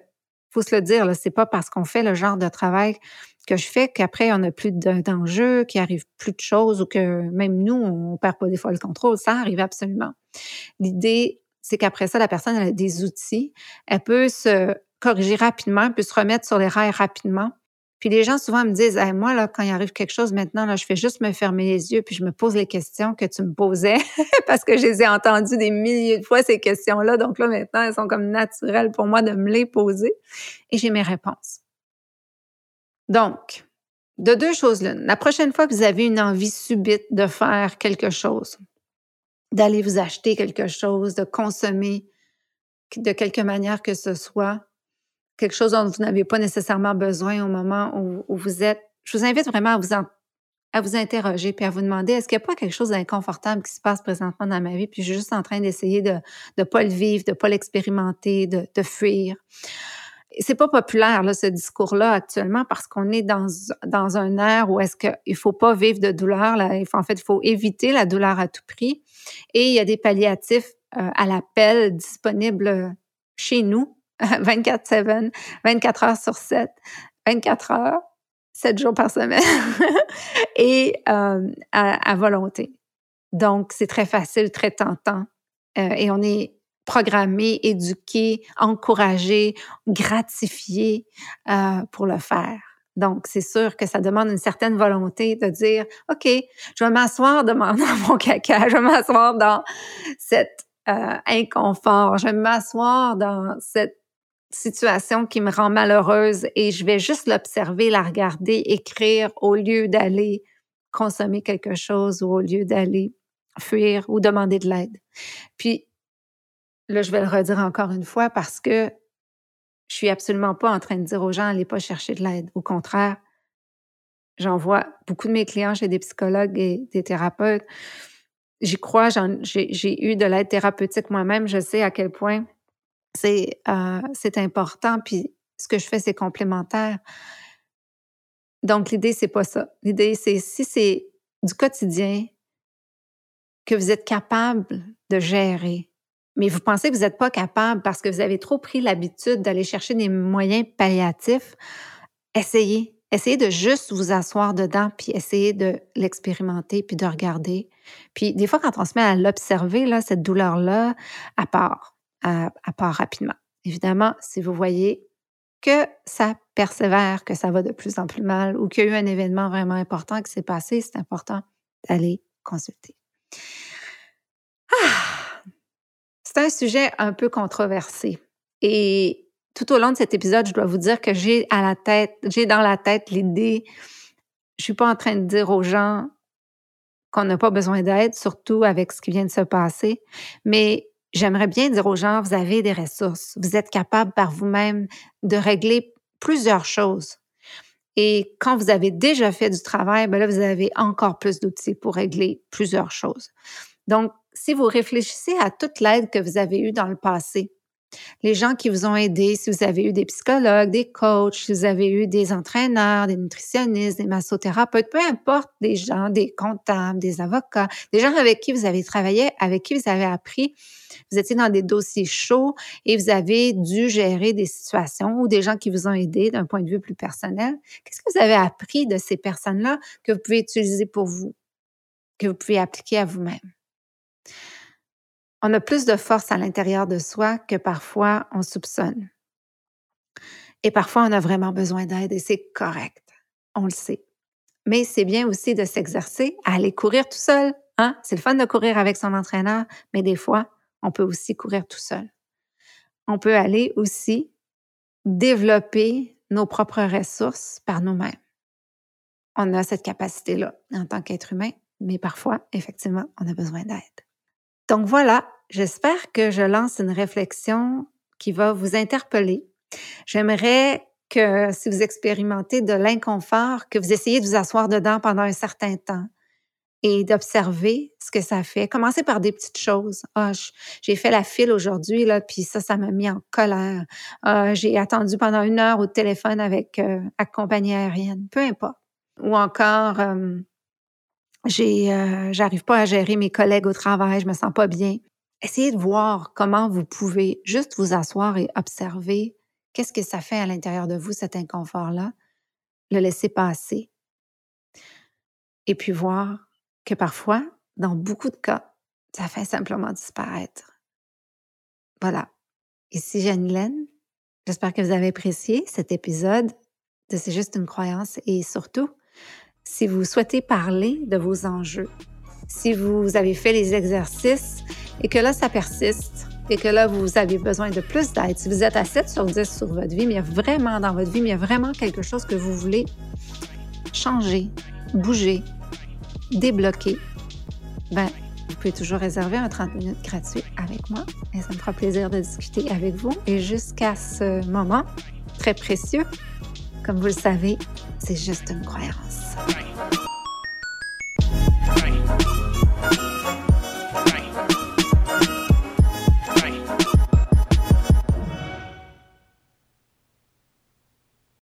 faut 0.51 0.61
se 0.61 0.75
le 0.75 0.81
dire, 0.81 1.15
c'est 1.15 1.31
pas 1.31 1.47
parce 1.47 1.71
qu'on 1.71 1.83
fait 1.83 2.03
le 2.03 2.13
genre 2.13 2.37
de 2.37 2.47
travail 2.47 2.97
que 3.45 3.57
je 3.57 3.67
fais 3.67 3.87
qu'après, 3.87 4.31
on 4.31 4.39
n'a 4.39 4.51
plus 4.51 4.71
d'enjeux, 4.71 5.63
qu'il 5.65 5.81
arrive 5.81 6.05
plus 6.17 6.31
de 6.31 6.39
choses 6.39 6.81
ou 6.81 6.85
que 6.85 7.29
même 7.31 7.57
nous, 7.63 7.75
on 7.75 8.17
perd 8.17 8.37
pas 8.37 8.47
des 8.47 8.57
fois 8.57 8.71
le 8.71 8.77
contrôle. 8.77 9.17
Ça 9.17 9.33
arrive 9.33 9.59
absolument. 9.59 10.13
L'idée, 10.79 11.41
c'est 11.61 11.77
qu'après 11.77 12.07
ça, 12.07 12.19
la 12.19 12.27
personne 12.27 12.55
a 12.55 12.71
des 12.71 13.03
outils. 13.03 13.53
Elle 13.87 14.01
peut 14.01 14.29
se 14.29 14.73
corriger 14.99 15.35
rapidement, 15.35 15.91
peut 15.91 16.03
se 16.03 16.13
remettre 16.13 16.45
sur 16.47 16.57
les 16.57 16.67
rails 16.67 16.91
rapidement. 16.91 17.51
Puis 17.99 18.09
les 18.09 18.25
gens 18.25 18.37
souvent 18.37 18.65
me 18.65 18.71
disent, 18.71 18.99
moi, 19.13 19.33
là, 19.33 19.47
quand 19.47 19.63
il 19.63 19.71
arrive 19.71 19.93
quelque 19.93 20.11
chose 20.11 20.33
maintenant, 20.33 20.65
là, 20.65 20.75
je 20.75 20.83
fais 20.83 20.97
juste 20.97 21.21
me 21.21 21.31
fermer 21.31 21.67
les 21.67 21.93
yeux, 21.93 22.01
puis 22.01 22.15
je 22.15 22.25
me 22.25 22.33
pose 22.33 22.53
les 22.53 22.65
questions 22.65 23.15
que 23.15 23.23
tu 23.23 23.41
me 23.43 23.53
posais, 23.53 23.95
parce 24.45 24.65
que 24.65 24.77
je 24.77 24.85
les 24.85 25.01
ai 25.01 25.07
entendues 25.07 25.55
des 25.55 25.71
milliers 25.71 26.19
de 26.19 26.25
fois, 26.25 26.43
ces 26.43 26.59
questions-là. 26.59 27.15
Donc 27.15 27.39
là, 27.39 27.47
maintenant, 27.47 27.81
elles 27.81 27.93
sont 27.93 28.09
comme 28.09 28.29
naturelles 28.29 28.91
pour 28.91 29.05
moi 29.05 29.21
de 29.21 29.31
me 29.31 29.49
les 29.49 29.65
poser. 29.65 30.13
Et 30.69 30.77
j'ai 30.77 30.89
mes 30.89 31.01
réponses. 31.01 31.62
Donc, 33.13 33.67
de 34.17 34.33
deux 34.33 34.55
choses 34.55 34.81
l'une. 34.81 35.05
La 35.05 35.15
prochaine 35.15 35.53
fois 35.53 35.67
que 35.67 35.75
vous 35.75 35.83
avez 35.83 36.07
une 36.07 36.19
envie 36.19 36.49
subite 36.49 37.03
de 37.11 37.27
faire 37.27 37.77
quelque 37.77 38.09
chose, 38.09 38.57
d'aller 39.51 39.83
vous 39.83 39.99
acheter 39.99 40.35
quelque 40.35 40.67
chose, 40.67 41.13
de 41.13 41.23
consommer 41.23 42.07
de 42.97 43.11
quelque 43.11 43.41
manière 43.41 43.83
que 43.83 43.93
ce 43.93 44.15
soit, 44.15 44.61
quelque 45.37 45.53
chose 45.53 45.73
dont 45.73 45.85
vous 45.85 46.03
n'avez 46.03 46.23
pas 46.23 46.39
nécessairement 46.39 46.95
besoin 46.95 47.45
au 47.45 47.47
moment 47.47 47.95
où, 47.95 48.35
vous 48.35 48.63
êtes, 48.63 48.81
je 49.03 49.15
vous 49.15 49.25
invite 49.25 49.45
vraiment 49.47 49.79
à 50.73 50.81
vous, 50.81 50.95
interroger 50.95 51.53
puis 51.53 51.65
à 51.65 51.69
vous 51.69 51.81
demander 51.81 52.13
est-ce 52.13 52.27
qu'il 52.27 52.37
n'y 52.39 52.43
a 52.43 52.47
pas 52.47 52.55
quelque 52.55 52.73
chose 52.73 52.89
d'inconfortable 52.89 53.61
qui 53.61 53.73
se 53.73 53.81
passe 53.81 54.01
présentement 54.01 54.47
dans 54.47 54.61
ma 54.61 54.75
vie? 54.75 54.87
Puis 54.87 55.03
je 55.03 55.09
suis 55.09 55.17
juste 55.19 55.33
en 55.33 55.43
train 55.43 55.59
d'essayer 55.59 56.01
de 56.01 56.15
ne 56.57 56.63
pas 56.63 56.81
le 56.81 56.89
vivre, 56.89 57.23
de 57.25 57.31
ne 57.31 57.35
pas 57.35 57.49
l'expérimenter, 57.49 58.47
de, 58.47 58.67
de 58.73 58.81
fuir 58.81 59.35
c'est 60.39 60.55
pas 60.55 60.67
populaire 60.67 61.23
ce 61.35 61.47
discours-là 61.47 62.11
actuellement 62.11 62.65
parce 62.65 62.87
qu'on 62.87 63.11
est 63.11 63.21
dans, 63.21 63.47
dans 63.85 64.17
un 64.17 64.37
air 64.37 64.69
où 64.69 64.79
est-ce 64.79 64.95
qu'il 64.95 65.35
faut 65.35 65.51
pas 65.51 65.73
vivre 65.73 65.99
de 65.99 66.11
douleur. 66.11 66.57
En 66.93 67.03
fait, 67.03 67.13
il 67.13 67.23
faut 67.23 67.39
éviter 67.43 67.91
la 67.91 68.05
douleur 68.05 68.39
à 68.39 68.47
tout 68.47 68.63
prix. 68.67 69.03
Et 69.53 69.67
il 69.67 69.73
y 69.73 69.79
a 69.79 69.85
des 69.85 69.97
palliatifs 69.97 70.71
euh, 70.97 71.09
à 71.15 71.25
l'appel 71.25 71.95
disponibles 71.95 72.95
chez 73.35 73.63
nous, 73.63 73.97
24-7, 74.21 75.31
24 75.63 76.03
heures 76.03 76.17
sur 76.17 76.35
7, 76.35 76.69
24 77.27 77.71
heures, 77.71 78.01
7 78.53 78.77
jours 78.77 78.93
par 78.93 79.09
semaine, 79.09 79.41
et 80.55 81.01
euh, 81.09 81.47
à, 81.71 82.11
à, 82.11 82.15
volonté. 82.15 82.73
Donc, 83.31 83.73
c'est 83.73 83.87
très 83.87 84.05
facile, 84.05 84.51
très 84.51 84.71
tentant. 84.71 85.25
Euh, 85.77 85.89
et 85.97 86.11
on 86.11 86.21
est 86.21 86.55
programmer, 86.85 87.59
éduquer, 87.63 88.41
encourager, 88.57 89.55
gratifier 89.87 91.05
euh, 91.49 91.81
pour 91.91 92.05
le 92.05 92.17
faire. 92.17 92.59
Donc, 92.95 93.25
c'est 93.25 93.41
sûr 93.41 93.75
que 93.75 93.87
ça 93.87 93.99
demande 93.99 94.29
une 94.29 94.37
certaine 94.37 94.77
volonté 94.77 95.35
de 95.35 95.47
dire, 95.47 95.85
OK, 96.11 96.27
je 96.75 96.83
vais 96.83 96.91
m'asseoir 96.91 97.43
dans 97.43 97.55
mon 97.55 98.17
caca, 98.17 98.67
je 98.67 98.73
vais 98.73 98.81
m'asseoir 98.81 99.35
dans 99.35 99.63
cet 100.19 100.67
euh, 100.89 101.17
inconfort, 101.25 102.17
je 102.17 102.25
vais 102.25 102.33
m'asseoir 102.33 103.15
dans 103.15 103.55
cette 103.59 103.97
situation 104.51 105.25
qui 105.25 105.41
me 105.41 105.49
rend 105.49 105.71
malheureuse 105.71 106.45
et 106.55 106.71
je 106.71 106.85
vais 106.85 106.99
juste 106.99 107.27
l'observer, 107.27 107.89
la 107.89 108.03
regarder, 108.03 108.61
écrire 108.65 109.31
au 109.37 109.55
lieu 109.55 109.87
d'aller 109.87 110.43
consommer 110.91 111.41
quelque 111.41 111.73
chose 111.73 112.21
ou 112.21 112.31
au 112.31 112.41
lieu 112.41 112.65
d'aller 112.65 113.15
fuir 113.59 114.05
ou 114.07 114.19
demander 114.19 114.59
de 114.59 114.69
l'aide. 114.69 114.97
Puis, 115.57 115.87
Là, 116.89 117.01
je 117.01 117.11
vais 117.11 117.21
le 117.21 117.27
redire 117.27 117.59
encore 117.59 117.91
une 117.91 118.03
fois 118.03 118.29
parce 118.29 118.59
que 118.59 118.91
je 119.87 119.95
suis 119.95 120.09
absolument 120.09 120.55
pas 120.55 120.71
en 120.71 120.79
train 120.79 120.97
de 120.97 121.03
dire 121.03 121.21
aux 121.21 121.31
gens, 121.31 121.47
allez 121.47 121.65
pas 121.65 121.79
chercher 121.79 122.15
de 122.15 122.23
l'aide. 122.23 122.49
Au 122.55 122.61
contraire, 122.61 123.17
j'envoie 124.37 124.87
beaucoup 125.07 125.27
de 125.27 125.33
mes 125.33 125.45
clients 125.45 125.75
chez 125.75 125.87
des 125.87 125.99
psychologues 125.99 126.57
et 126.57 126.87
des 126.91 127.03
thérapeutes. 127.03 127.63
J'y 128.61 128.77
crois, 128.77 129.09
j'ai 129.41 130.05
eu 130.05 130.15
de 130.15 130.25
l'aide 130.25 130.49
thérapeutique 130.49 131.09
moi-même. 131.09 131.47
Je 131.47 131.59
sais 131.59 131.83
à 131.83 131.91
quel 131.91 132.11
point 132.11 132.45
c'est 133.15 133.61
euh, 133.67 134.01
important. 134.37 134.99
Puis 134.99 135.33
ce 135.57 135.67
que 135.67 135.77
je 135.77 135.87
fais, 135.87 135.99
c'est 135.99 136.13
complémentaire. 136.13 136.99
Donc, 138.63 138.91
l'idée, 138.91 139.13
c'est 139.13 139.27
pas 139.27 139.43
ça. 139.43 139.73
L'idée, 139.83 140.15
c'est 140.15 140.39
si 140.39 140.63
c'est 140.63 141.05
du 141.43 141.53
quotidien 141.53 142.25
que 143.65 143.75
vous 143.75 143.91
êtes 143.91 144.05
capable 144.05 144.83
de 145.09 145.19
gérer, 145.19 145.89
mais 146.35 146.49
vous 146.49 146.59
pensez 146.59 146.89
que 146.89 146.95
vous 146.95 147.01
n'êtes 147.01 147.17
pas 147.17 147.29
capable 147.29 147.81
parce 147.81 148.01
que 148.01 148.09
vous 148.09 148.21
avez 148.21 148.39
trop 148.39 148.57
pris 148.57 148.81
l'habitude 148.81 149.41
d'aller 149.41 149.63
chercher 149.63 149.93
des 149.93 150.09
moyens 150.09 150.65
palliatifs, 150.77 151.55
essayez. 152.35 152.97
Essayez 153.11 153.37
de 153.37 153.51
juste 153.51 153.91
vous 153.93 154.11
asseoir 154.11 154.55
dedans, 154.55 154.89
puis 154.97 155.11
essayez 155.11 155.53
de 155.53 155.79
l'expérimenter, 155.95 156.81
puis 156.81 156.95
de 156.95 157.05
regarder. 157.05 157.69
Puis 158.15 158.33
des 158.33 158.47
fois, 158.47 158.57
quand 158.57 158.79
on 158.79 158.85
se 158.85 158.93
met 158.95 159.03
à 159.03 159.15
l'observer, 159.15 159.85
cette 160.01 160.23
douleur-là, 160.23 160.95
à 161.37 161.45
part, 161.45 161.95
à, 162.23 162.49
part 162.75 162.95
rapidement. 162.95 163.35
Évidemment, 163.65 164.15
si 164.19 164.41
vous 164.41 164.53
voyez 164.53 165.07
que 165.61 165.85
ça 166.05 166.33
persévère, 166.55 167.23
que 167.23 167.35
ça 167.35 167.51
va 167.51 167.61
de 167.61 167.71
plus 167.71 167.99
en 167.99 168.07
plus 168.07 168.23
mal 168.23 168.57
ou 168.57 168.67
qu'il 168.67 168.85
y 168.85 168.87
a 168.87 168.89
eu 168.89 168.95
un 168.95 169.05
événement 169.05 169.47
vraiment 169.47 169.75
important 169.75 170.19
qui 170.23 170.31
s'est 170.31 170.41
passé, 170.41 170.81
c'est 170.81 170.97
important 170.97 171.43
d'aller 171.87 172.23
consulter. 172.43 172.95
Ah! 174.71 175.13
C'est 176.35 176.45
un 176.45 176.49
sujet 176.49 176.91
un 176.97 177.13
peu 177.13 177.29
controversé. 177.29 178.19
Et 178.61 179.27
tout 179.53 179.71
au 179.71 179.77
long 179.77 179.91
de 179.91 179.97
cet 179.97 180.13
épisode, 180.13 180.47
je 180.47 180.53
dois 180.53 180.65
vous 180.65 180.77
dire 180.77 180.99
que 180.99 181.13
j'ai 181.13 181.45
à 181.51 181.61
la 181.61 181.75
tête, 181.75 182.15
j'ai 182.23 182.45
dans 182.45 182.61
la 182.61 182.77
tête 182.77 183.11
l'idée, 183.11 183.65
je 184.57 184.63
suis 184.63 184.73
pas 184.73 184.89
en 184.89 184.95
train 184.95 185.15
de 185.15 185.25
dire 185.25 185.51
aux 185.51 185.63
gens 185.63 186.07
qu'on 187.11 187.25
n'a 187.25 187.37
pas 187.37 187.51
besoin 187.51 187.83
d'aide, 187.83 188.15
surtout 188.15 188.63
avec 188.63 188.91
ce 188.91 189.01
qui 189.01 189.11
vient 189.11 189.25
de 189.25 189.31
se 189.31 189.41
passer, 189.41 190.01
mais 190.45 190.87
j'aimerais 191.13 191.45
bien 191.45 191.69
dire 191.69 191.85
aux 191.85 191.95
gens, 191.95 192.21
vous 192.21 192.33
avez 192.33 192.63
des 192.63 192.73
ressources, 192.73 193.37
vous 193.39 193.55
êtes 193.55 193.69
capable 193.69 194.11
par 194.13 194.31
vous-même 194.31 194.87
de 195.21 195.37
régler 195.37 195.93
plusieurs 196.19 196.65
choses. 196.65 197.17
Et 197.95 198.35
quand 198.39 198.57
vous 198.57 198.71
avez 198.71 198.89
déjà 198.89 199.31
fait 199.31 199.51
du 199.51 199.61
travail, 199.61 200.07
ben 200.07 200.17
là, 200.17 200.25
vous 200.25 200.39
avez 200.39 200.71
encore 200.75 201.19
plus 201.19 201.39
d'outils 201.39 201.75
pour 201.75 201.93
régler 201.93 202.41
plusieurs 202.49 202.89
choses. 202.89 203.29
Donc, 203.87 204.11
si 204.33 204.53
vous 204.53 204.65
réfléchissez 204.65 205.33
à 205.39 205.51
toute 205.51 205.79
l'aide 205.79 206.09
que 206.09 206.19
vous 206.19 206.37
avez 206.37 206.59
eue 206.59 206.71
dans 206.71 206.87
le 206.87 206.95
passé, 206.95 207.51
les 208.23 208.33
gens 208.33 208.55
qui 208.55 208.69
vous 208.69 208.85
ont 208.85 208.95
aidé, 208.95 209.35
si 209.35 209.51
vous 209.51 209.63
avez 209.63 209.83
eu 209.83 209.93
des 209.93 210.05
psychologues, 210.05 210.71
des 210.71 210.91
coachs, 210.91 211.35
si 211.35 211.53
vous 211.53 211.65
avez 211.65 211.87
eu 211.89 212.07
des 212.07 212.31
entraîneurs, 212.33 213.07
des 213.07 213.17
nutritionnistes, 213.17 213.97
des 213.97 214.07
massothérapeutes, 214.07 214.89
peu 214.91 214.99
importe, 214.99 215.49
des 215.61 215.75
gens, 215.75 216.09
des 216.09 216.33
comptables, 216.33 216.99
des 216.99 217.21
avocats, 217.21 217.67
des 217.91 217.99
gens 217.99 218.15
avec 218.15 218.39
qui 218.39 218.53
vous 218.53 218.65
avez 218.65 218.83
travaillé, 218.83 219.29
avec 219.39 219.63
qui 219.63 219.75
vous 219.75 219.89
avez 219.89 220.05
appris, 220.05 220.55
vous 221.11 221.17
étiez 221.17 221.35
dans 221.35 221.49
des 221.49 221.63
dossiers 221.63 222.05
chauds 222.05 222.55
et 222.85 222.97
vous 222.97 223.09
avez 223.09 223.53
dû 223.53 223.89
gérer 223.89 224.33
des 224.33 224.45
situations 224.45 225.19
ou 225.19 225.27
des 225.27 225.41
gens 225.41 225.57
qui 225.57 225.69
vous 225.69 225.87
ont 225.87 225.93
aidé 225.93 226.31
d'un 226.31 226.45
point 226.45 226.61
de 226.61 226.69
vue 226.69 226.79
plus 226.79 226.95
personnel. 226.95 227.55
Qu'est-ce 227.83 228.01
que 228.01 228.11
vous 228.13 228.23
avez 228.23 228.33
appris 228.33 228.87
de 228.87 228.97
ces 228.97 229.17
personnes-là 229.17 229.79
que 230.03 230.11
vous 230.11 230.19
pouvez 230.23 230.39
utiliser 230.39 230.85
pour 230.85 231.05
vous, 231.05 231.35
que 232.17 232.27
vous 232.27 232.35
pouvez 232.35 232.59
appliquer 232.59 232.97
à 232.99 233.05
vous-même? 233.05 233.39
On 235.45 235.53
a 235.53 235.59
plus 235.59 235.83
de 235.83 235.97
force 235.97 236.31
à 236.31 236.37
l'intérieur 236.37 236.87
de 236.87 236.97
soi 236.97 237.37
que 237.37 237.57
parfois 237.57 238.27
on 238.31 238.41
soupçonne. 238.41 239.09
Et 240.63 240.71
parfois, 240.71 241.03
on 241.03 241.11
a 241.11 241.19
vraiment 241.19 241.51
besoin 241.51 241.85
d'aide 241.85 242.13
et 242.13 242.19
c'est 242.19 242.49
correct. 242.55 243.03
On 243.53 243.65
le 243.65 243.69
sait. 243.69 244.05
Mais 244.65 244.85
c'est 244.85 245.03
bien 245.03 245.27
aussi 245.27 245.53
de 245.53 245.65
s'exercer 245.65 246.37
à 246.45 246.55
aller 246.55 246.71
courir 246.71 247.03
tout 247.09 247.17
seul. 247.17 247.53
Hein? 247.77 247.97
C'est 248.03 248.15
le 248.15 248.21
fun 248.21 248.35
de 248.35 248.45
courir 248.45 248.77
avec 248.77 248.95
son 248.95 249.13
entraîneur, 249.13 249.65
mais 249.93 250.01
des 250.01 250.15
fois, 250.15 250.49
on 250.81 250.91
peut 250.91 251.03
aussi 251.03 251.35
courir 251.35 251.67
tout 251.67 251.77
seul. 251.77 252.09
On 253.09 253.19
peut 253.19 253.35
aller 253.35 253.73
aussi 253.75 254.31
développer 255.03 256.17
nos 256.31 256.45
propres 256.45 256.83
ressources 256.83 257.59
par 257.65 257.81
nous-mêmes. 257.81 258.13
On 259.35 259.53
a 259.53 259.63
cette 259.63 259.83
capacité-là 259.83 260.55
en 260.71 260.85
tant 260.85 261.01
qu'être 261.01 261.33
humain, 261.33 261.51
mais 261.81 261.97
parfois, 261.97 262.47
effectivement, 262.53 263.11
on 263.19 263.29
a 263.29 263.33
besoin 263.33 263.63
d'aide. 263.63 263.81
Donc 264.69 264.85
voilà, 264.85 265.27
j'espère 265.49 266.11
que 266.11 266.31
je 266.31 266.41
lance 266.41 266.79
une 266.79 266.91
réflexion 266.91 267.85
qui 268.19 268.31
va 268.31 268.53
vous 268.53 268.75
interpeller. 268.75 269.45
J'aimerais 270.05 270.87
que 271.09 271.51
si 271.51 271.69
vous 271.69 271.81
expérimentez 271.81 272.61
de 272.61 272.73
l'inconfort, 272.73 273.69
que 273.69 273.79
vous 273.79 273.93
essayez 273.93 274.19
de 274.19 274.25
vous 274.25 274.35
asseoir 274.35 274.67
dedans 274.67 274.99
pendant 274.99 275.21
un 275.21 275.33
certain 275.33 275.75
temps 275.75 276.07
et 276.83 277.05
d'observer 277.05 277.93
ce 277.99 278.11
que 278.11 278.21
ça 278.21 278.43
fait. 278.43 278.67
Commencez 278.67 279.03
par 279.03 279.21
des 279.21 279.31
petites 279.31 279.57
choses. 279.57 280.03
Ah, 280.15 280.33
j'ai 280.81 280.95
fait 280.97 281.11
la 281.11 281.23
file 281.23 281.51
aujourd'hui, 281.51 282.03
là, 282.03 282.19
puis 282.19 282.43
ça, 282.43 282.59
ça 282.59 282.75
m'a 282.75 282.91
mis 282.91 283.09
en 283.09 283.21
colère. 283.31 283.85
Ah, 284.21 284.53
j'ai 284.53 284.77
attendu 284.77 285.17
pendant 285.17 285.43
une 285.43 285.59
heure 285.59 285.79
au 285.79 285.87
téléphone 285.87 286.41
avec 286.41 286.79
euh, 286.79 286.99
la 287.17 287.25
compagnie 287.25 287.73
aérienne. 287.73 288.27
Peu 288.29 288.41
importe. 288.41 288.77
Ou 289.21 289.35
encore, 289.37 289.99
euh, 289.99 290.37
j'ai, 291.45 291.93
euh, 291.93 292.33
j'arrive 292.33 292.65
pas 292.65 292.79
à 292.79 292.85
gérer 292.85 293.15
mes 293.15 293.29
collègues 293.29 293.67
au 293.67 293.73
travail, 293.73 294.19
je 294.19 294.27
me 294.27 294.33
sens 294.33 294.51
pas 294.53 294.67
bien. 294.67 294.97
Essayez 295.43 295.73
de 295.73 295.77
voir 295.77 296.33
comment 296.33 296.69
vous 296.69 296.85
pouvez 296.85 297.41
juste 297.43 297.75
vous 297.77 297.93
asseoir 297.93 298.37
et 298.37 298.47
observer 298.55 299.35
qu'est-ce 299.73 299.91
que 299.91 300.01
ça 300.01 300.21
fait 300.21 300.37
à 300.37 300.45
l'intérieur 300.45 300.87
de 300.87 300.95
vous, 300.95 301.11
cet 301.11 301.35
inconfort-là, 301.35 302.13
le 302.91 302.99
laisser 302.99 303.27
passer. 303.27 303.91
Et 305.67 305.75
puis 305.75 305.91
voir 305.91 306.47
que 306.85 306.93
parfois, 306.93 307.45
dans 307.75 307.93
beaucoup 307.93 308.29
de 308.29 308.37
cas, 308.37 308.73
ça 309.13 309.27
fait 309.27 309.43
simplement 309.43 309.91
disparaître. 309.91 310.79
Voilà. 311.99 312.29
Ici 312.91 313.21
Jeanne 313.21 313.87
J'espère 314.47 314.73
que 314.73 314.81
vous 314.81 314.91
avez 314.91 315.07
apprécié 315.07 315.65
cet 315.67 315.91
épisode 315.91 316.51
de 317.09 317.17
C'est 317.17 317.31
juste 317.31 317.55
une 317.55 317.65
croyance 317.65 318.19
et 318.25 318.43
surtout, 318.43 318.89
si 319.63 319.87
vous 319.87 320.05
souhaitez 320.05 320.41
parler 320.41 320.99
de 321.05 321.17
vos 321.17 321.45
enjeux, 321.45 321.89
si 322.47 322.73
vous 322.73 323.17
avez 323.17 323.33
fait 323.33 323.51
les 323.51 323.73
exercices 323.73 324.63
et 325.01 325.07
que 325.07 325.19
là, 325.19 325.33
ça 325.33 325.49
persiste 325.49 326.27
et 326.49 326.57
que 326.57 326.67
là, 326.67 326.87
vous 326.87 327.17
avez 327.17 327.37
besoin 327.37 327.69
de 327.69 327.81
plus 327.81 328.11
d'aide, 328.13 328.37
si 328.37 328.49
vous 328.49 328.63
êtes 328.63 328.75
à 328.75 328.83
7 328.83 329.09
sur 329.09 329.25
10 329.25 329.49
sur 329.49 329.67
votre 329.67 329.95
vie, 329.95 330.05
mais 330.05 330.13
il 330.13 330.15
y 330.15 330.19
a 330.19 330.21
vraiment 330.21 330.79
dans 330.79 330.93
votre 330.93 331.09
vie, 331.09 331.21
mais 331.21 331.29
il 331.29 331.31
y 331.31 331.35
a 331.35 331.37
vraiment 331.37 331.71
quelque 331.71 332.01
chose 332.01 332.25
que 332.25 332.35
vous 332.35 332.53
voulez 332.53 332.85
changer, 333.93 334.49
bouger, 334.93 335.41
débloquer, 336.31 336.97
ben, 337.91 338.07
vous 338.49 338.55
pouvez 338.55 338.71
toujours 338.71 338.99
réserver 338.99 339.37
un 339.37 339.49
30 339.49 339.75
minutes 339.75 340.03
gratuit 340.03 340.43
avec 340.57 340.89
moi 340.89 341.05
et 341.33 341.41
ça 341.41 341.49
me 341.49 341.57
fera 341.57 341.73
plaisir 341.73 342.09
de 342.09 342.19
discuter 342.19 342.69
avec 342.71 342.95
vous. 342.95 343.13
Et 343.25 343.39
jusqu'à 343.39 343.95
ce 343.95 344.45
moment 344.47 344.83
très 345.39 345.53
précieux, 345.53 346.05
comme 346.85 346.97
vous 346.97 347.07
le 347.07 347.11
savez, 347.11 347.57
c'est 347.99 348.15
juste 348.15 348.49
une 348.49 348.65
croyance. 348.65 349.62